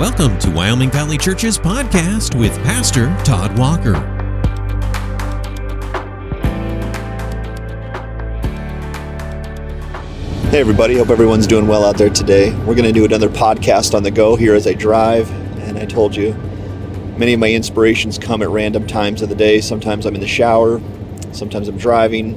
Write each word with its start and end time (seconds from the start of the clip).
Welcome 0.00 0.36
to 0.40 0.50
Wyoming 0.50 0.90
Valley 0.90 1.16
Church's 1.16 1.56
podcast 1.56 2.36
with 2.36 2.52
Pastor 2.64 3.16
Todd 3.24 3.56
Walker. 3.56 3.94
Hey, 10.50 10.58
everybody. 10.58 10.96
Hope 10.96 11.10
everyone's 11.10 11.46
doing 11.46 11.68
well 11.68 11.84
out 11.84 11.96
there 11.96 12.10
today. 12.10 12.52
We're 12.64 12.74
going 12.74 12.86
to 12.86 12.92
do 12.92 13.04
another 13.04 13.28
podcast 13.28 13.94
on 13.94 14.02
the 14.02 14.10
go 14.10 14.34
here 14.34 14.56
as 14.56 14.66
I 14.66 14.72
drive. 14.72 15.30
And 15.60 15.78
I 15.78 15.86
told 15.86 16.16
you, 16.16 16.32
many 17.16 17.34
of 17.34 17.38
my 17.38 17.52
inspirations 17.52 18.18
come 18.18 18.42
at 18.42 18.48
random 18.48 18.88
times 18.88 19.22
of 19.22 19.28
the 19.28 19.36
day. 19.36 19.60
Sometimes 19.60 20.06
I'm 20.06 20.16
in 20.16 20.20
the 20.20 20.26
shower, 20.26 20.82
sometimes 21.30 21.68
I'm 21.68 21.78
driving. 21.78 22.34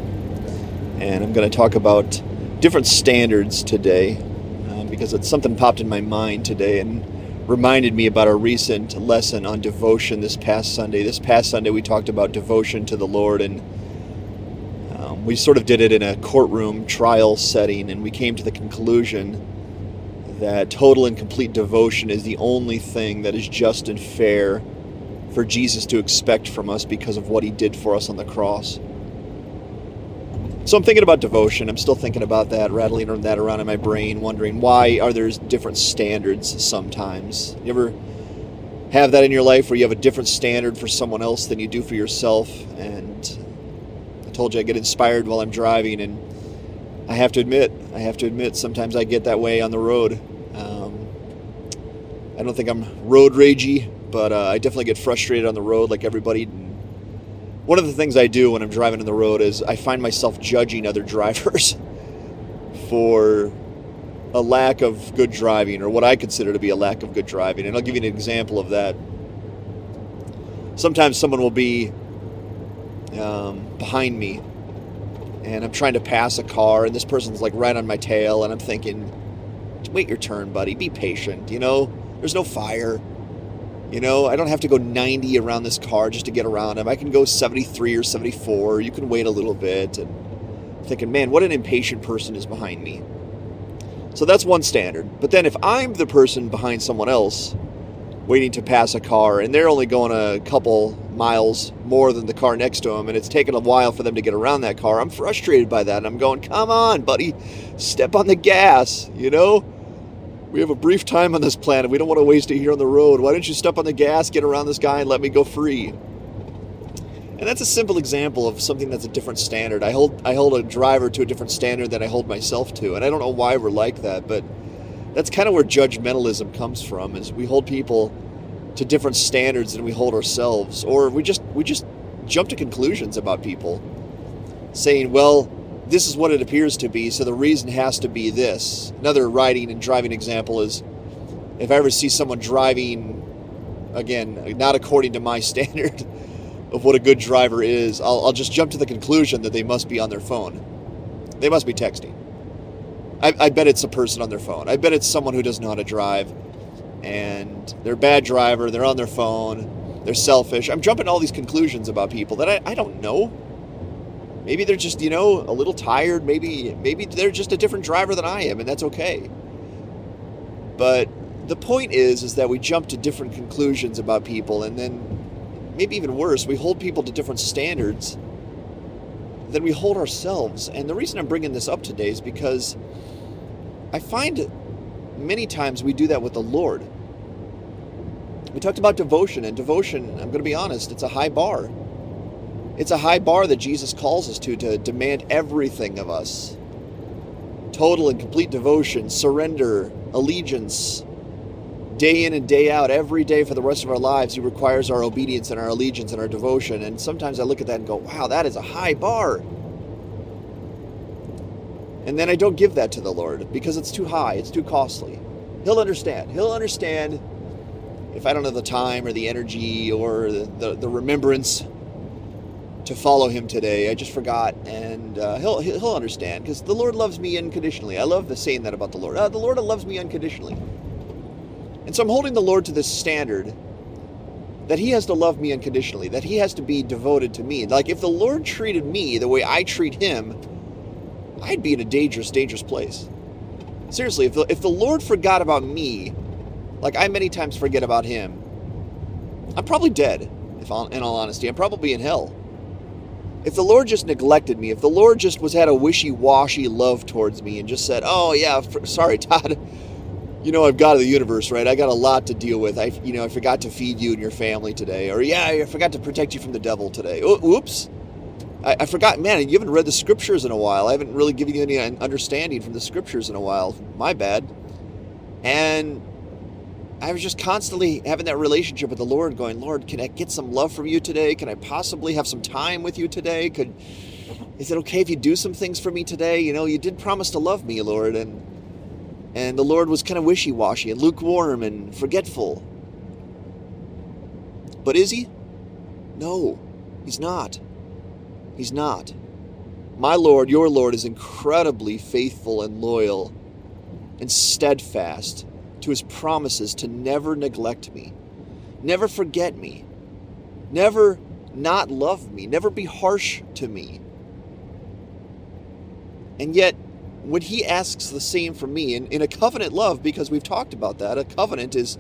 And 1.02 1.24
I'm 1.24 1.34
going 1.34 1.50
to 1.50 1.58
talk 1.58 1.74
about 1.74 2.22
different 2.60 2.86
standards 2.86 3.64
today 3.64 4.24
uh, 4.70 4.84
because 4.84 5.12
it's 5.16 5.28
something 5.28 5.56
popped 5.56 5.80
in 5.80 5.90
my 5.90 6.02
mind 6.02 6.46
today 6.46 6.82
and 6.82 7.17
reminded 7.48 7.94
me 7.94 8.08
about 8.08 8.28
our 8.28 8.38
recent 8.38 9.00
lesson 9.02 9.46
on 9.46 9.62
devotion 9.62 10.20
this 10.20 10.36
past 10.36 10.76
Sunday. 10.76 11.02
This 11.04 11.18
past 11.18 11.50
Sunday, 11.50 11.70
we 11.70 11.82
talked 11.82 12.10
about 12.10 12.34
devotion 12.34 12.86
to 12.88 12.98
the 12.98 13.08
Lord 13.08 13.42
and 13.42 13.62
um, 14.98 15.26
we 15.26 15.38
sort 15.38 15.56
of 15.56 15.66
did 15.66 15.80
it 15.80 15.94
in 15.94 16.04
a 16.04 16.18
courtroom 16.18 16.86
trial 16.86 17.38
setting, 17.38 17.90
and 17.90 18.04
we 18.04 18.12
came 18.12 18.36
to 18.36 18.44
the 18.44 18.52
conclusion 18.52 19.46
that 20.40 20.70
total 20.70 21.06
and 21.06 21.18
complete 21.18 21.54
devotion 21.54 22.10
is 22.10 22.24
the 22.24 22.36
only 22.38 22.80
thing 22.80 23.22
that 23.22 23.34
is 23.34 23.48
just 23.48 23.88
and 23.88 24.00
fair 24.00 24.62
for 25.34 25.46
Jesus 25.46 25.86
to 25.86 26.00
expect 26.00 26.50
from 26.50 26.70
us 26.70 26.84
because 26.84 27.16
of 27.16 27.30
what 27.30 27.44
he 27.44 27.52
did 27.52 27.76
for 27.78 27.96
us 27.96 28.10
on 28.10 28.18
the 28.18 28.26
cross. 28.26 28.78
So 30.68 30.76
I'm 30.76 30.84
thinking 30.84 31.04
about 31.04 31.22
devotion. 31.22 31.70
I'm 31.70 31.78
still 31.78 31.96
thinking 31.96 32.24
about 32.24 32.50
that, 32.50 32.72
rattling 32.72 33.22
that 33.22 33.40
around 33.40 33.62
in 33.62 33.68
my 33.68 33.78
brain, 33.78 34.20
wondering 34.20 34.60
why 34.60 35.00
are 35.00 35.14
there 35.14 35.30
different 35.30 35.78
standards 35.78 36.62
sometimes. 36.62 37.56
You 37.64 37.70
ever 37.70 37.94
have 38.92 39.14
that 39.14 39.24
in 39.24 39.32
your 39.32 39.44
life 39.44 39.70
where 39.70 39.78
you 39.78 39.86
have 39.86 39.94
a 39.94 40.02
different 40.02 40.28
standard 40.28 40.78
for 40.78 40.90
someone 40.90 41.22
else 41.22 41.46
than 41.46 41.58
you 41.58 41.70
do 41.70 41.82
for 41.82 41.96
yourself? 41.96 42.50
And 42.78 43.40
I 44.28 44.32
told 44.32 44.54
you 44.54 44.60
I 44.60 44.64
get 44.64 44.76
inspired 44.76 45.26
while 45.26 45.40
I'm 45.40 45.52
driving, 45.52 46.02
and 46.02 46.20
I 47.10 47.14
have 47.14 47.32
to 47.32 47.40
admit, 47.40 47.72
I 47.96 48.00
have 48.00 48.18
to 48.18 48.26
admit, 48.26 48.58
sometimes 48.58 48.98
I 48.98 49.06
get 49.06 49.24
that 49.24 49.40
way 49.40 49.62
on 49.62 49.72
the 49.72 49.80
road. 49.80 50.20
Um, 50.54 51.08
I 52.38 52.44
don't 52.44 52.58
think 52.58 52.68
I'm 52.68 53.08
road 53.08 53.36
ragey, 53.36 53.90
but 54.12 54.34
uh, 54.34 54.50
I 54.50 54.58
definitely 54.58 54.84
get 54.84 54.98
frustrated 54.98 55.46
on 55.46 55.54
the 55.56 55.62
road 55.62 55.92
like 55.92 56.04
everybody 56.04 56.50
one 57.68 57.78
of 57.78 57.86
the 57.86 57.92
things 57.92 58.16
I 58.16 58.28
do 58.28 58.52
when 58.52 58.62
I'm 58.62 58.70
driving 58.70 59.02
on 59.02 59.06
the 59.06 59.14
road 59.14 59.42
is 59.42 59.62
I 59.62 59.76
find 59.76 60.02
myself 60.02 60.40
judging 60.40 60.88
other 60.88 61.04
drivers 61.04 61.76
for 62.90 63.52
a 64.34 64.42
lack 64.42 64.82
of 64.82 65.14
good 65.16 65.32
driving 65.32 65.82
or 65.82 65.90
what 65.90 66.06
I 66.06 66.16
consider 66.16 66.54
to 66.54 66.60
be 66.60 66.70
a 66.70 66.78
lack 66.78 67.04
of 67.04 67.14
good 67.14 67.26
driving. 67.26 67.66
And 67.66 67.76
I'll 67.76 67.82
give 67.82 67.96
you 67.96 68.02
an 68.02 68.06
example 68.06 68.58
of 68.58 68.70
that. 68.70 68.96
Sometimes 70.78 71.18
someone 71.18 71.42
will 71.42 71.52
be 71.52 71.92
um, 73.20 73.68
behind 73.78 74.18
me 74.18 74.38
and 75.44 75.66
I'm 75.66 75.72
trying 75.74 75.94
to 75.94 76.00
pass 76.00 76.38
a 76.38 76.44
car 76.44 76.86
and 76.86 76.96
this 76.96 77.04
person's 77.04 77.42
like 77.42 77.54
right 77.54 77.76
on 77.76 77.86
my 77.86 77.98
tail 77.98 78.46
and 78.46 78.54
I'm 78.54 78.60
thinking, 78.60 79.12
wait 79.92 80.08
your 80.08 80.18
turn, 80.18 80.54
buddy. 80.54 80.74
Be 80.74 80.90
patient. 80.90 81.52
You 81.52 81.60
know, 81.60 81.92
there's 82.20 82.34
no 82.36 82.46
fire. 82.46 83.02
You 83.92 84.02
know, 84.02 84.26
I 84.26 84.36
don't 84.36 84.48
have 84.48 84.60
to 84.62 84.68
go 84.68 84.78
90 84.78 85.40
around 85.40 85.64
this 85.64 85.80
car 85.80 86.10
just 86.10 86.26
to 86.26 86.32
get 86.32 86.46
around 86.46 86.78
him. 86.78 86.88
I 86.90 86.98
can 86.98 87.10
go 87.10 87.24
73 87.24 87.96
or 87.96 88.04
74. 88.04 88.82
You 88.82 88.92
can 88.92 89.08
wait 89.08 89.26
a 89.26 89.30
little 89.30 89.54
bit. 89.54 89.98
And 89.98 90.14
thinking, 90.86 91.12
man, 91.12 91.32
what 91.32 91.44
an 91.44 91.52
impatient 91.52 92.02
person 92.02 92.36
is 92.36 92.46
behind 92.46 92.84
me. 92.84 93.02
So 94.14 94.26
that's 94.26 94.46
one 94.46 94.64
standard. 94.64 95.22
But 95.22 95.32
then 95.32 95.46
if 95.46 95.56
I'm 95.62 95.94
the 95.94 96.08
person 96.08 96.50
behind 96.50 96.82
someone 96.82 97.08
else 97.08 97.56
waiting 98.26 98.52
to 98.52 98.62
pass 98.62 98.94
a 98.94 99.00
car 99.00 99.40
and 99.40 99.56
they're 99.56 99.70
only 99.70 99.86
going 99.86 100.12
a 100.12 100.42
couple 100.42 100.92
miles 101.16 101.72
more 101.86 102.12
than 102.12 102.26
the 102.26 102.34
car 102.34 102.58
next 102.58 102.82
to 102.82 102.90
them 102.90 103.08
and 103.08 103.18
it's 103.18 103.30
taken 103.30 103.56
a 103.56 103.60
while 103.60 103.92
for 103.92 104.04
them 104.04 104.16
to 104.16 104.22
get 104.22 104.34
around 104.34 104.62
that 104.62 104.78
car, 104.78 105.00
I'm 105.00 105.10
frustrated 105.10 105.70
by 105.70 105.84
that. 105.84 105.98
And 105.98 106.06
I'm 106.08 106.18
going, 106.18 106.42
come 106.42 106.70
on, 106.70 107.04
buddy, 107.04 107.34
step 107.78 108.16
on 108.16 108.28
the 108.28 108.36
gas, 108.36 109.10
you 109.16 109.30
know? 109.30 109.64
We 110.58 110.62
have 110.62 110.72
a 110.72 110.76
brief 110.76 111.06
time 111.06 111.36
on 111.36 111.42
this 111.42 111.56
planet. 111.56 111.92
We 111.92 112.00
don't 112.00 112.08
want 112.08 112.18
to 112.18 112.24
waste 112.24 112.50
it 112.50 112.58
here 112.58 112.72
on 112.72 112.80
the 112.80 112.88
road. 112.88 113.20
Why 113.20 113.32
don't 113.32 113.48
you 113.48 113.54
step 113.54 113.78
on 113.78 113.86
the 113.86 113.94
gas, 113.94 114.32
get 114.32 114.44
around 114.44 114.66
this 114.66 114.80
guy, 114.80 115.02
and 115.02 115.08
let 115.08 115.22
me 115.22 115.30
go 115.30 115.44
free? 115.44 115.90
And 115.90 117.42
that's 117.42 117.62
a 117.62 117.66
simple 117.66 118.00
example 118.00 118.48
of 118.48 118.60
something 118.60 118.90
that's 118.90 119.06
a 119.06 119.08
different 119.08 119.38
standard. 119.38 119.84
I 119.84 119.92
hold 119.92 120.20
I 120.26 120.34
hold 120.34 120.56
a 120.56 120.64
driver 120.64 121.12
to 121.12 121.22
a 121.22 121.26
different 121.28 121.52
standard 121.52 121.92
than 121.92 122.02
I 122.02 122.08
hold 122.08 122.28
myself 122.28 122.74
to, 122.74 122.96
and 122.96 123.06
I 123.06 123.12
don't 123.12 123.20
know 123.20 123.30
why 123.30 123.58
we're 123.58 123.70
like 123.70 124.02
that, 124.02 124.28
but 124.28 124.44
that's 125.14 125.30
kind 125.30 125.48
of 125.48 125.54
where 125.54 125.64
judgmentalism 125.64 126.58
comes 126.58 126.82
from. 126.82 127.16
Is 127.16 127.32
we 127.32 127.46
hold 127.46 127.68
people 127.68 128.12
to 128.78 128.84
different 128.84 129.16
standards 129.16 129.74
than 129.74 129.84
we 129.84 129.92
hold 129.92 130.16
ourselves, 130.16 130.84
or 130.84 131.12
we 131.12 131.22
just 131.22 131.44
we 131.54 131.64
just 131.64 131.86
jump 132.26 132.50
to 132.50 132.56
conclusions 132.56 133.16
about 133.16 133.44
people, 133.44 133.80
saying, 134.74 135.12
"Well, 135.12 135.52
this 135.90 136.08
is 136.08 136.18
what 136.18 136.32
it 136.32 136.42
appears 136.42 136.78
to 136.78 136.90
be, 136.90 137.10
so 137.10 137.24
the 137.24 137.34
reason 137.34 137.70
has 137.70 138.00
to 138.00 138.10
be 138.10 138.30
this. 138.30 138.92
Another 139.00 139.30
riding 139.30 139.72
and 139.72 139.82
driving 139.82 140.12
example 140.12 140.62
is 140.62 140.84
if 141.60 141.72
I 141.72 141.76
ever 141.76 141.90
see 141.90 142.10
someone 142.10 142.40
driving, 142.40 143.92
again, 143.94 144.58
not 144.58 144.76
according 144.76 145.14
to 145.14 145.20
my 145.20 145.40
standard 145.42 146.02
of 146.72 146.84
what 146.84 146.96
a 146.96 147.00
good 147.00 147.20
driver 147.20 147.64
is, 147.64 148.02
I'll, 148.02 148.26
I'll 148.26 148.34
just 148.34 148.52
jump 148.52 148.72
to 148.72 148.78
the 148.78 148.86
conclusion 148.86 149.42
that 149.44 149.54
they 149.54 149.64
must 149.64 149.88
be 149.88 150.00
on 150.00 150.10
their 150.10 150.20
phone. 150.20 150.64
They 151.40 151.50
must 151.50 151.66
be 151.66 151.74
texting. 151.74 152.14
I, 153.22 153.34
I 153.40 153.50
bet 153.50 153.68
it's 153.68 153.84
a 153.84 153.88
person 153.88 154.22
on 154.22 154.30
their 154.30 154.40
phone. 154.40 154.68
I 154.70 154.78
bet 154.78 154.94
it's 154.94 155.08
someone 155.08 155.34
who 155.34 155.42
doesn't 155.42 155.64
know 155.64 155.70
how 155.70 155.76
to 155.76 155.84
drive 155.84 156.32
and 157.04 157.74
they're 157.84 157.94
a 157.94 157.98
bad 157.98 158.26
driver, 158.26 158.70
they're 158.70 158.86
on 158.86 158.98
their 158.98 159.08
phone, 159.08 160.04
they're 160.04 160.14
selfish. 160.14 160.70
I'm 160.70 160.82
jumping 160.82 161.08
all 161.08 161.20
these 161.20 161.32
conclusions 161.32 161.90
about 161.90 162.10
people 162.10 162.38
that 162.38 162.50
I, 162.50 162.62
I 162.66 162.76
don't 162.76 163.02
know 163.02 163.32
Maybe 164.48 164.64
they're 164.64 164.78
just, 164.78 165.02
you 165.02 165.10
know, 165.10 165.42
a 165.42 165.52
little 165.52 165.74
tired. 165.74 166.24
Maybe 166.24 166.74
maybe 166.76 167.06
they're 167.06 167.32
just 167.32 167.52
a 167.52 167.58
different 167.58 167.84
driver 167.84 168.16
than 168.16 168.24
I 168.24 168.44
am, 168.44 168.62
and 168.62 168.68
that's 168.68 168.82
okay. 168.82 169.30
But 170.78 171.10
the 171.50 171.58
point 171.58 171.92
is 171.92 172.24
is 172.24 172.36
that 172.36 172.48
we 172.48 172.58
jump 172.58 172.88
to 172.88 172.98
different 172.98 173.34
conclusions 173.34 174.00
about 174.00 174.24
people 174.24 174.64
and 174.64 174.80
then 174.80 175.74
maybe 175.76 175.98
even 175.98 176.16
worse, 176.16 176.48
we 176.48 176.56
hold 176.56 176.80
people 176.80 177.04
to 177.04 177.12
different 177.12 177.42
standards 177.42 178.18
than 179.50 179.64
we 179.64 179.72
hold 179.72 179.98
ourselves. 179.98 180.70
And 180.70 180.90
the 180.90 180.96
reason 180.96 181.20
I'm 181.20 181.28
bringing 181.28 181.52
this 181.52 181.68
up 181.68 181.84
today 181.84 182.10
is 182.10 182.22
because 182.22 182.78
I 183.94 184.00
find 184.00 184.50
many 185.18 185.46
times 185.46 185.84
we 185.84 185.92
do 185.92 186.08
that 186.08 186.22
with 186.22 186.34
the 186.34 186.42
Lord. 186.42 186.84
We 188.54 188.62
talked 188.62 188.80
about 188.80 188.96
devotion, 188.96 189.44
and 189.44 189.58
devotion, 189.58 190.10
I'm 190.12 190.32
going 190.32 190.40
to 190.40 190.44
be 190.44 190.56
honest, 190.56 190.92
it's 190.92 191.04
a 191.04 191.10
high 191.10 191.30
bar. 191.30 191.70
It's 192.78 192.92
a 192.92 192.98
high 192.98 193.20
bar 193.20 193.48
that 193.48 193.58
Jesus 193.58 193.94
calls 193.94 194.30
us 194.30 194.38
to, 194.40 194.56
to 194.58 194.78
demand 194.78 195.26
everything 195.30 196.00
of 196.00 196.10
us 196.10 196.56
total 197.78 198.10
and 198.10 198.20
complete 198.20 198.50
devotion, 198.50 199.10
surrender, 199.10 199.92
allegiance. 200.14 201.04
Day 201.98 202.26
in 202.26 202.34
and 202.34 202.48
day 202.48 202.72
out, 202.72 202.92
every 202.92 203.24
day 203.24 203.44
for 203.44 203.54
the 203.54 203.62
rest 203.62 203.84
of 203.84 203.90
our 203.90 203.98
lives, 203.98 204.34
He 204.34 204.42
requires 204.42 204.90
our 204.90 205.04
obedience 205.04 205.52
and 205.52 205.60
our 205.60 205.68
allegiance 205.68 206.12
and 206.12 206.20
our 206.22 206.28
devotion. 206.28 206.84
And 206.84 207.00
sometimes 207.00 207.40
I 207.40 207.44
look 207.44 207.62
at 207.62 207.68
that 207.68 207.80
and 207.80 207.88
go, 207.88 207.98
wow, 207.98 208.28
that 208.28 208.46
is 208.46 208.56
a 208.56 208.62
high 208.62 208.94
bar. 208.94 209.38
And 212.06 212.18
then 212.18 212.30
I 212.30 212.36
don't 212.36 212.56
give 212.56 212.76
that 212.76 212.92
to 212.94 213.02
the 213.02 213.12
Lord 213.12 213.52
because 213.52 213.78
it's 213.78 213.92
too 213.92 214.06
high, 214.06 214.36
it's 214.36 214.52
too 214.52 214.64
costly. 214.64 215.20
He'll 215.64 215.80
understand. 215.80 216.32
He'll 216.32 216.52
understand 216.54 217.20
if 218.16 218.26
I 218.26 218.34
don't 218.34 218.46
have 218.46 218.54
the 218.54 218.62
time 218.62 219.06
or 219.06 219.12
the 219.12 219.28
energy 219.28 219.92
or 219.92 220.32
the, 220.32 220.46
the, 220.46 220.76
the 220.76 220.90
remembrance 220.90 221.64
to 222.88 222.96
follow 222.96 223.28
him 223.28 223.48
today. 223.48 223.90
I 223.90 223.96
just 223.96 224.12
forgot, 224.14 224.56
and 224.66 225.20
uh, 225.20 225.38
he'll 225.38 225.60
he'll 225.60 225.96
understand 225.96 226.44
because 226.44 226.62
the 226.62 226.74
Lord 226.74 226.96
loves 226.96 227.20
me 227.20 227.38
unconditionally. 227.38 227.98
I 227.98 228.04
love 228.04 228.30
the 228.30 228.36
saying 228.36 228.64
that 228.64 228.74
about 228.74 228.94
the 228.94 228.98
Lord. 228.98 229.18
Uh, 229.18 229.30
the 229.30 229.38
Lord 229.38 229.58
loves 229.58 229.86
me 229.86 230.00
unconditionally, 230.00 230.58
and 231.86 231.96
so 231.96 232.04
I'm 232.04 232.10
holding 232.10 232.34
the 232.34 232.42
Lord 232.42 232.66
to 232.66 232.72
this 232.72 232.88
standard 232.88 233.54
that 234.70 234.80
He 234.80 234.92
has 234.92 235.06
to 235.08 235.14
love 235.14 235.40
me 235.40 235.52
unconditionally. 235.52 236.08
That 236.08 236.24
He 236.24 236.38
has 236.38 236.54
to 236.56 236.62
be 236.62 236.82
devoted 236.82 237.34
to 237.36 237.44
me. 237.44 237.66
Like 237.68 237.90
if 237.90 238.00
the 238.00 238.10
Lord 238.10 238.46
treated 238.46 238.86
me 238.86 239.18
the 239.18 239.28
way 239.28 239.44
I 239.44 239.64
treat 239.64 240.02
Him, 240.02 240.40
I'd 241.42 241.62
be 241.62 241.74
in 241.74 241.82
a 241.82 241.86
dangerous, 241.86 242.32
dangerous 242.32 242.64
place. 242.64 243.10
Seriously, 243.90 244.26
if 244.28 244.34
the, 244.34 244.46
if 244.50 244.62
the 244.62 244.70
Lord 244.70 245.04
forgot 245.04 245.42
about 245.42 245.64
me, 245.64 246.14
like 246.80 246.96
I 246.98 247.10
many 247.10 247.28
times 247.28 247.58
forget 247.58 247.84
about 247.84 248.06
Him, 248.06 248.42
I'm 249.58 249.66
probably 249.66 249.90
dead. 249.90 250.32
If 250.62 250.70
in 250.70 251.04
all 251.04 251.18
honesty, 251.18 251.48
I'm 251.50 251.56
probably 251.56 251.92
in 251.92 252.00
hell 252.00 252.34
if 253.48 253.56
the 253.56 253.64
Lord 253.64 253.88
just 253.88 254.06
neglected 254.06 254.60
me, 254.60 254.72
if 254.72 254.82
the 254.82 254.90
Lord 254.90 255.20
just 255.20 255.40
was 255.40 255.54
had 255.54 255.70
a 255.70 255.74
wishy-washy 255.74 256.68
love 256.68 257.06
towards 257.06 257.42
me 257.42 257.60
and 257.60 257.70
just 257.70 257.86
said, 257.86 258.04
"Oh 258.06 258.34
yeah, 258.34 258.60
for, 258.60 258.86
sorry, 258.86 259.18
Todd, 259.18 259.58
you 260.44 260.52
know 260.52 260.66
I've 260.66 260.76
got 260.76 260.96
the 260.96 261.06
universe, 261.06 261.50
right? 261.50 261.66
I 261.66 261.76
got 261.76 261.88
a 261.88 261.94
lot 261.94 262.28
to 262.28 262.34
deal 262.34 262.60
with. 262.60 262.78
I, 262.78 262.92
you 263.06 263.14
know, 263.14 263.24
I 263.24 263.30
forgot 263.30 263.62
to 263.62 263.70
feed 263.70 264.02
you 264.02 264.12
and 264.12 264.22
your 264.22 264.32
family 264.32 264.74
today, 264.74 265.12
or 265.12 265.22
yeah, 265.22 265.46
I 265.46 265.66
forgot 265.66 265.94
to 265.94 266.00
protect 266.00 266.34
you 266.34 266.42
from 266.42 266.52
the 266.52 266.60
devil 266.60 266.90
today. 266.90 267.22
oops, 267.22 267.90
I, 268.66 268.76
I 268.82 268.86
forgot, 268.86 269.18
man. 269.22 269.48
You 269.48 269.58
haven't 269.58 269.74
read 269.74 269.86
the 269.86 269.94
scriptures 269.94 270.44
in 270.44 270.52
a 270.52 270.58
while. 270.58 270.90
I 270.90 270.92
haven't 270.92 271.14
really 271.14 271.32
given 271.32 271.56
you 271.56 271.62
any 271.62 271.78
understanding 271.78 272.62
from 272.62 272.74
the 272.74 272.82
scriptures 272.82 273.30
in 273.30 273.38
a 273.38 273.42
while. 273.42 273.78
My 273.96 274.12
bad. 274.14 274.46
And 275.46 276.02
I 277.00 277.12
was 277.12 277.22
just 277.22 277.38
constantly 277.38 278.02
having 278.06 278.26
that 278.26 278.38
relationship 278.38 278.90
with 278.90 278.98
the 278.98 279.06
Lord, 279.06 279.38
going, 279.38 279.62
Lord, 279.62 279.88
can 279.88 280.02
I 280.02 280.08
get 280.08 280.32
some 280.32 280.52
love 280.52 280.74
from 280.74 280.88
you 280.88 281.00
today? 281.00 281.36
Can 281.36 281.48
I 281.48 281.56
possibly 281.56 282.14
have 282.14 282.28
some 282.28 282.42
time 282.42 282.82
with 282.82 282.98
you 282.98 283.08
today? 283.08 283.50
Could 283.50 283.74
is 284.58 284.72
it 284.72 284.78
okay 284.80 285.02
if 285.02 285.10
you 285.10 285.16
do 285.16 285.36
some 285.36 285.54
things 285.54 285.80
for 285.80 285.92
me 285.92 286.04
today? 286.04 286.40
You 286.40 286.54
know, 286.54 286.66
you 286.66 286.80
did 286.80 286.98
promise 286.98 287.30
to 287.32 287.40
love 287.40 287.66
me, 287.66 287.82
Lord, 287.82 288.16
and 288.16 288.44
and 289.36 289.58
the 289.58 289.64
Lord 289.64 289.90
was 289.90 290.02
kind 290.02 290.18
of 290.18 290.24
wishy-washy 290.24 290.90
and 290.90 291.00
lukewarm 291.00 291.62
and 291.62 291.96
forgetful. 291.96 292.64
But 294.84 294.96
is 294.96 295.12
he? 295.12 295.30
No, 296.16 296.58
he's 297.06 297.20
not. 297.20 297.60
He's 298.56 298.72
not. 298.72 299.14
My 299.98 300.16
Lord, 300.16 300.50
your 300.50 300.70
Lord, 300.70 300.96
is 300.96 301.06
incredibly 301.06 302.00
faithful 302.00 302.64
and 302.64 302.82
loyal 302.82 303.32
and 304.20 304.32
steadfast 304.32 305.46
to 305.88 305.92
his 305.92 306.02
promises 306.02 306.76
to 306.76 306.88
never 306.90 307.34
neglect 307.34 307.94
me, 307.94 308.14
never 308.84 309.08
forget 309.08 309.56
me, 309.56 309.86
never 310.70 311.18
not 311.54 311.90
love 311.90 312.30
me, 312.30 312.46
never 312.46 312.70
be 312.70 312.84
harsh 312.84 313.42
to 313.56 313.70
me. 313.70 314.02
And 316.42 316.54
yet, 316.54 316.76
when 317.24 317.42
he 317.42 317.66
asks 317.66 318.10
the 318.10 318.20
same 318.20 318.54
from 318.54 318.74
me, 318.74 318.96
in, 318.96 319.08
in 319.08 319.22
a 319.22 319.30
covenant 319.30 319.72
love, 319.72 320.04
because 320.04 320.30
we've 320.30 320.44
talked 320.44 320.74
about 320.74 321.00
that, 321.00 321.18
a 321.18 321.24
covenant 321.24 321.74
is 321.74 321.98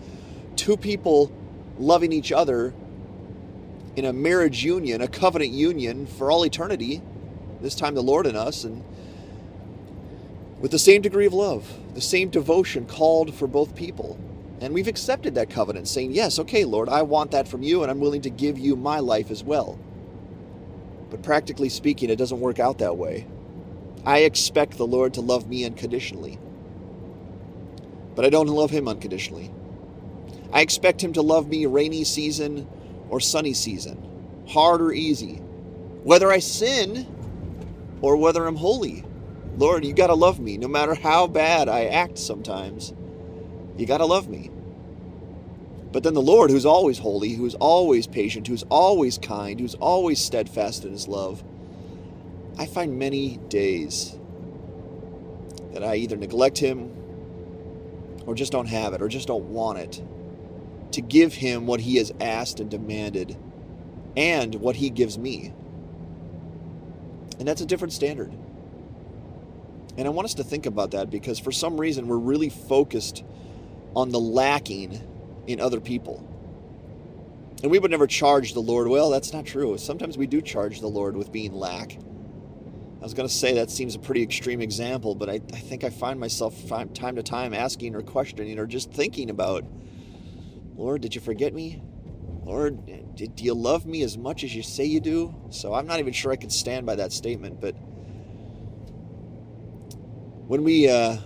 two 0.57 0.75
people 0.75 1.31
loving 1.80 2.12
each 2.12 2.34
other 2.34 2.74
in 3.95 4.04
a 4.04 4.12
marriage 4.12 4.66
union, 4.66 5.01
a 5.01 5.07
covenant 5.07 5.51
union 5.51 6.06
for 6.06 6.30
all 6.30 6.45
eternity, 6.45 7.01
this 7.62 7.74
time 7.74 7.95
the 7.95 8.04
Lord 8.04 8.28
and 8.28 8.36
us, 8.36 8.66
and 8.66 8.84
with 10.59 10.71
the 10.71 10.80
same 10.80 11.01
degree 11.01 11.25
of 11.25 11.33
love, 11.33 11.71
the 11.94 12.01
same 12.01 12.30
devotion 12.30 12.86
called 12.86 13.33
for 13.33 13.48
both 13.48 13.75
people. 13.75 14.19
And 14.62 14.74
we've 14.74 14.88
accepted 14.88 15.36
that 15.36 15.50
covenant, 15.51 15.88
saying, 15.88 16.13
Yes, 16.13 16.39
okay, 16.39 16.65
Lord, 16.65 16.89
I 16.89 17.04
want 17.04 17.31
that 17.31 17.48
from 17.48 17.63
you, 17.63 17.83
and 17.83 17.92
I'm 17.92 18.00
willing 18.00 18.24
to 18.24 18.30
give 18.30 18.57
you 18.57 18.75
my 18.75 19.00
life 19.00 19.31
as 19.31 19.44
well. 19.44 19.80
But 21.09 21.24
practically 21.24 21.69
speaking, 21.69 22.09
it 22.09 22.18
doesn't 22.18 22.39
work 22.39 22.59
out 22.59 22.80
that 22.80 22.98
way. 22.98 23.27
I 24.06 24.19
expect 24.19 24.77
the 24.77 24.88
Lord 24.88 25.13
to 25.15 25.21
love 25.21 25.48
me 25.48 25.65
unconditionally, 25.65 26.39
but 28.15 28.25
I 28.25 28.30
don't 28.30 28.48
love 28.48 28.71
Him 28.71 28.88
unconditionally. 28.88 29.51
I 30.53 30.62
expect 30.62 31.03
Him 31.03 31.13
to 31.13 31.21
love 31.21 31.48
me 31.48 31.65
rainy 31.65 32.03
season 32.03 32.68
or 33.10 33.19
sunny 33.19 33.53
season, 33.53 34.44
hard 34.48 34.81
or 34.81 34.92
easy, 34.92 35.36
whether 36.03 36.31
I 36.31 36.39
sin 36.39 37.07
or 38.01 38.18
whether 38.18 38.45
I'm 38.48 38.56
holy. 38.57 39.03
Lord, 39.57 39.83
you 39.83 39.94
got 39.94 40.07
to 40.07 40.13
love 40.13 40.39
me 40.39 40.57
no 40.57 40.68
matter 40.68 40.94
how 40.94 41.25
bad 41.25 41.68
I 41.68 41.86
act 41.86 42.19
sometimes. 42.19 42.94
You 43.75 43.88
got 43.88 43.98
to 43.98 44.06
love 44.06 44.30
me. 44.30 44.51
But 45.92 46.04
then 46.04 46.13
the 46.13 46.21
Lord, 46.21 46.51
who's 46.51 46.65
always 46.65 47.00
holy, 47.00 47.33
who's 47.33 47.56
always 47.56 48.06
patient, 48.06 48.48
who's 48.48 48.63
always 48.69 49.18
kind, 49.18 49.59
who's 49.59 49.74
always 49.75 50.24
steadfast 50.24 50.86
in 50.86 50.92
his 50.92 51.07
love, 51.07 51.44
I 52.59 52.68
find 52.68 53.00
many 53.00 53.38
days 53.50 54.15
that 55.74 55.83
I 55.83 55.95
either 55.95 56.18
neglect 56.18 56.60
him 56.60 56.94
or 58.27 58.36
just 58.36 58.51
don't 58.51 58.68
have 58.68 58.94
it 58.94 59.01
or 59.01 59.07
just 59.07 59.27
don't 59.27 59.45
want 59.45 59.80
it 59.80 60.03
to 60.92 61.01
give 61.01 61.33
him 61.33 61.65
what 61.65 61.80
he 61.80 61.98
has 61.98 62.12
asked 62.19 62.60
and 62.60 62.69
demanded 62.69 63.38
and 64.15 64.56
what 64.56 64.75
he 64.75 64.89
gives 64.89 65.18
me. 65.18 65.53
And 67.39 67.48
that's 67.48 67.62
a 67.62 67.65
different 67.65 67.94
standard. 67.94 68.31
And 69.97 70.07
I 70.07 70.11
want 70.11 70.25
us 70.25 70.35
to 70.35 70.44
think 70.44 70.65
about 70.65 70.91
that 70.91 71.09
because 71.09 71.39
for 71.39 71.51
some 71.51 71.79
reason 71.79 72.07
we're 72.07 72.17
really 72.17 72.49
focused 72.49 73.23
on 73.95 74.09
the 74.09 74.19
lacking 74.19 75.01
in 75.47 75.59
other 75.59 75.79
people. 75.81 76.23
And 77.63 77.71
we 77.71 77.79
would 77.79 77.89
never 77.89 78.05
charge 78.05 78.53
the 78.53 78.59
Lord. 78.59 78.88
Well, 78.88 79.09
that's 79.09 79.33
not 79.33 79.45
true. 79.45 79.75
Sometimes 79.79 80.17
we 80.17 80.27
do 80.27 80.41
charge 80.41 80.79
the 80.79 80.88
Lord 80.88 81.17
with 81.17 81.31
being 81.31 81.53
lack. 81.53 81.97
I 82.99 83.03
was 83.03 83.15
going 83.15 83.27
to 83.27 83.33
say 83.33 83.55
that 83.55 83.71
seems 83.71 83.95
a 83.95 83.99
pretty 83.99 84.21
extreme 84.21 84.61
example, 84.61 85.15
but 85.15 85.29
I, 85.29 85.35
I 85.53 85.59
think 85.59 85.83
I 85.83 85.89
find 85.89 86.19
myself 86.19 86.67
time 86.67 87.15
to 87.15 87.23
time 87.23 87.53
asking 87.53 87.95
or 87.95 88.01
questioning 88.01 88.59
or 88.59 88.67
just 88.67 88.91
thinking 88.91 89.29
about 89.29 89.65
Lord, 90.75 91.01
did 91.01 91.15
you 91.15 91.21
forget 91.21 91.55
me? 91.55 91.81
Lord, 92.43 92.85
do 93.15 93.43
you 93.43 93.55
love 93.55 93.88
me 93.88 94.03
as 94.03 94.15
much 94.15 94.43
as 94.43 94.55
you 94.55 94.61
say 94.61 94.85
you 94.85 95.00
do? 95.00 95.33
So 95.50 95.73
I'm 95.73 95.88
not 95.88 96.00
even 96.00 96.13
sure 96.13 96.31
I 96.31 96.35
can 96.35 96.51
stand 96.51 96.85
by 96.85 96.95
that 96.95 97.11
statement, 97.11 97.59
but 97.59 97.75
when 100.47 100.63
we 100.63 100.89
uh, 100.89 101.17